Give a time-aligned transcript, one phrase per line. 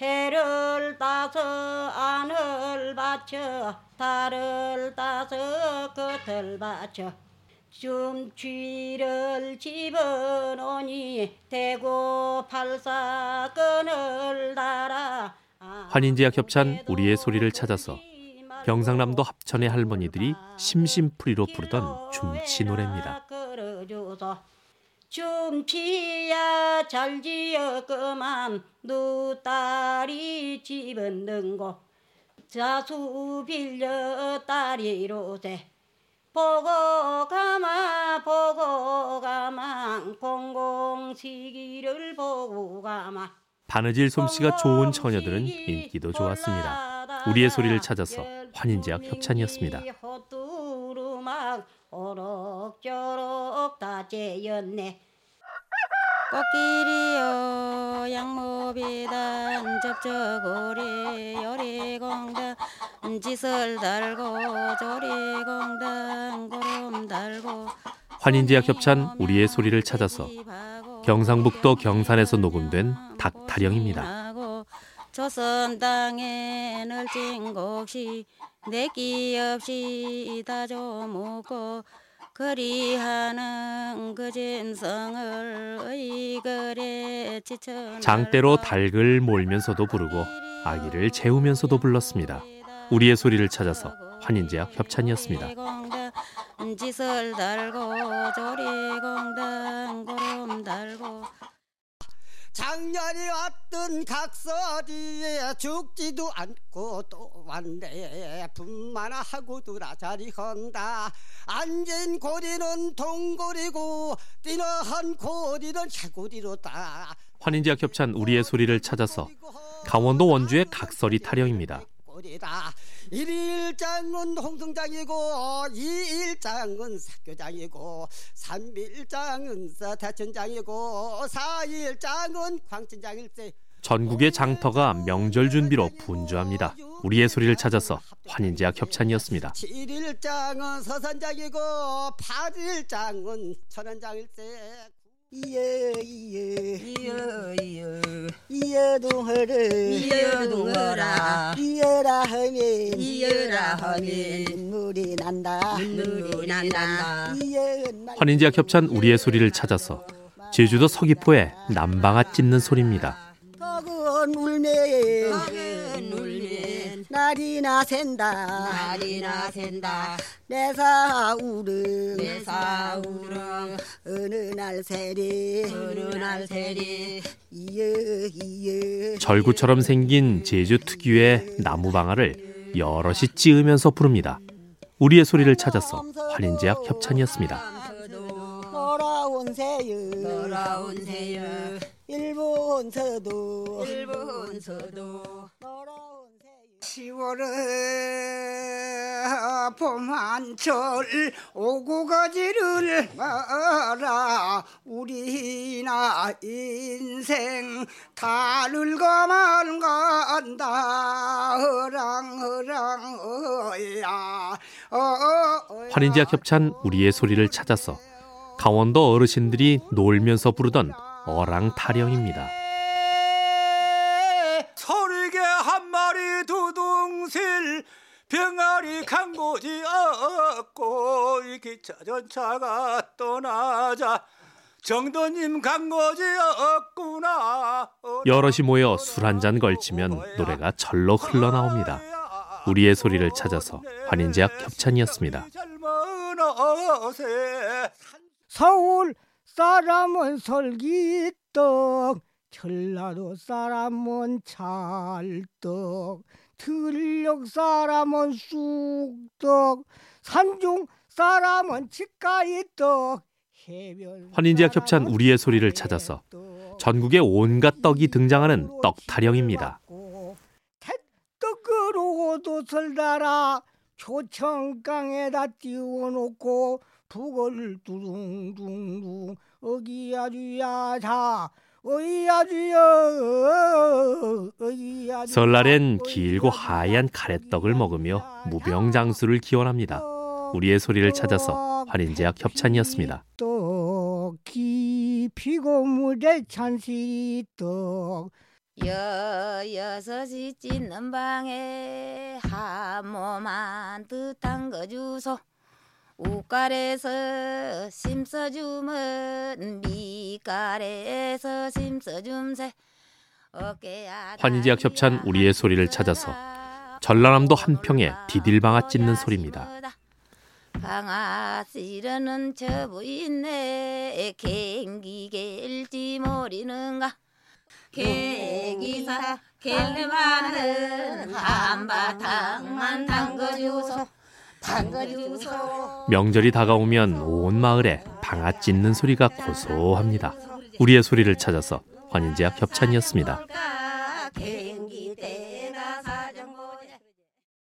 [0.00, 1.40] 해를 따서
[1.90, 7.12] 안을 받쳐 달을 따서 겉을 받쳐.
[7.68, 13.84] 춤취를 집어넣으니 대고 팔사건을
[14.54, 15.34] 달아.
[15.90, 17.98] 환인제와 겹찬 우리의 소리를 찾아서
[18.64, 23.26] 경상남도 합천의 할머니들이 심심풀이로 부르던 춤치 노래입니다.
[25.10, 31.76] 춤치야 잘 지었구만 누딸이 집은 능고
[32.48, 35.66] 자수 빌려 딸이로세
[36.32, 43.32] 보고 가마 보고 가마 공공시기를 보고 가마
[43.66, 47.24] 바느질 솜씨가 좋은 처녀들은 인기도 좋았습니다.
[47.28, 49.80] 우리의 소리를 찾아서 환인제약 협찬이었습니다.
[51.90, 55.00] 오록조록 다 재였네
[56.30, 62.54] 꽃길이여 양모비단 접저고리 요리공단
[63.20, 64.22] 짓을 달고
[64.78, 67.66] 조리공단 고름 달고
[68.20, 70.28] 환인제약 협찬 우리의 소리를 찾아서
[71.04, 74.19] 경상북도 경산에서 녹음된 닭타령입니다.
[75.12, 78.24] 조선 땅에 널진 곡시
[78.70, 81.82] 내기 없이 다 줘먹고
[82.32, 90.24] 그리하는 그 진성을 의거래 지쳐 장대로 닭을 몰면서도 부르고
[90.64, 92.42] 아기를 재우면서도 불렀습니다.
[92.90, 95.48] 우리의 소리를 찾아서 환인제약 협찬이었습니다.
[96.78, 97.78] 짓을 달고
[98.34, 101.22] 조리공단 고름 달고
[102.60, 108.46] 작년에 왔던 각설이에 죽지도 않고 또 왔네.
[108.52, 111.10] 분만 하고 두라 자리 건다.
[111.46, 114.64] 앉은 고리는 동고리고 뛰는
[115.16, 117.14] 고리는 개고리로다.
[117.40, 119.26] 환인제약 협찬 우리의 소리를 찾아서
[119.86, 121.80] 강원도 원주의 각설이 타령입니다.
[122.20, 122.72] 꼬리다
[123.10, 133.52] 일일장은 홍성장이고 이일장은 사교장이고 삼일장은 대천장이고 사일장은 광천장일세
[133.82, 136.76] 전국의 장터가 명절 준비로 분주합니다.
[137.02, 139.52] 우리의 소리를 찾아서 환인제약 협찬이었습니다.
[139.54, 141.58] 7일장은 서산장이고
[142.18, 144.90] 8일장은 천안장일세
[145.32, 148.00] 이여 이여 이여 이여
[148.48, 151.54] 이여 동허를 이여 동허라.
[151.56, 152.54] 이여라 하면
[152.98, 155.78] 이여라 하면 눈물이 난다.
[155.78, 157.32] 눈물이 난다.
[158.18, 160.04] 환인제약 협찬 우리의 소리를 찾아서
[160.52, 163.16] 제주도 서귀포의 남방아 찢는 소리입니다.
[164.36, 164.79] 울면
[167.30, 168.34] 날이나 샌다.
[168.70, 170.16] 날이나 샌다.
[170.48, 172.16] 내 사우릉.
[172.16, 173.76] 내 사우릉.
[174.04, 175.62] 어느 날 세리.
[175.72, 177.22] 어느 날 세리.
[177.52, 184.40] 이여 이여 절구처럼 생긴 제주 특유의 나무 방아를 여럿이 찌으면서 부릅니다.
[184.98, 186.02] 우리의 소리를 찾아서
[186.32, 187.62] 환인제약 협찬이었습니다.
[188.72, 190.10] 돌아온 새여.
[190.20, 191.42] 돌아온 새여.
[192.08, 193.84] 일본 서도.
[193.86, 195.22] 일본 서도.
[195.60, 195.79] 돌아온 새여
[196.90, 197.46] 10월에
[199.78, 201.06] 봄 한철
[201.54, 207.86] 오고 가지를 마라 우리나 인생
[208.16, 214.58] 다 늙어만 간다 허랑 허랑 어야
[215.92, 218.00] 환인제약 협찬 우리의 소리를 찾아서
[218.58, 220.92] 강원도 어르신들이 놀면서 부르던
[221.26, 222.59] 어랑 타령입니다.
[227.20, 227.84] 두둥실
[228.28, 229.82] 병아리 간 곳이
[230.56, 234.24] 없고 이 기차 전차가 떠나자
[234.82, 237.90] 정도님 간 곳이 없구나
[238.24, 242.00] 여럿이 모여 술 한 잔 걸치면 노래가 절로 흘러나옵니다.
[242.66, 245.46] 우리의 소리를 찾아서 환인제약 협찬이었습니다.
[248.48, 249.14] 서울
[249.44, 256.22] 사람은 설기떡 전라도 사람은 찰떡
[256.60, 259.84] 들녘 사람은 쑥떡
[260.20, 263.22] 산중 사람은 치가이떡
[263.66, 266.22] 해변 환인제약 협찬 우리의 소리를 찾아서
[266.78, 269.80] 전국의 온갖 떡이 등장하는 떡 타령입니다.
[271.38, 273.62] 떡으로 옷을 달아
[273.96, 281.50] 초청강에다 띄워놓고 북을 두둥둥둥 어기야주야 어
[285.26, 290.02] 설날엔 길고 하얀 가래떡을 먹으며 무병장수를 기원합니다.
[290.52, 293.24] 우리의 소리를 찾아서 환인제약 협찬이었습니다.
[293.36, 298.30] 떡 깊이고 물에 찬시 떡
[298.86, 305.38] 여 여섯이 찢는 방에 한 몸만 뜻한 거 주소
[306.20, 312.72] 우깔에서 심서주면 미깔에서 심서줌새
[313.52, 316.34] 어깨야 환희제약 협찬 우리의 소리를 찾아서
[317.00, 319.66] 전라남도 한평에 디딜방아 찢는 소리입니다.
[320.82, 324.34] 방아 씨르는 저 부인네.
[324.36, 327.16] 갱기갤지 모르는가?
[327.92, 334.19] 개기사 갤레마는 한바탕만 담궈주소 담궈주소
[336.08, 340.34] 명절이 다가오면 온 마을에 방아 찢는 소리가 고소합니다.
[340.78, 343.46] 우리의 소리를 찾아서 환인제약 협찬이었습니다.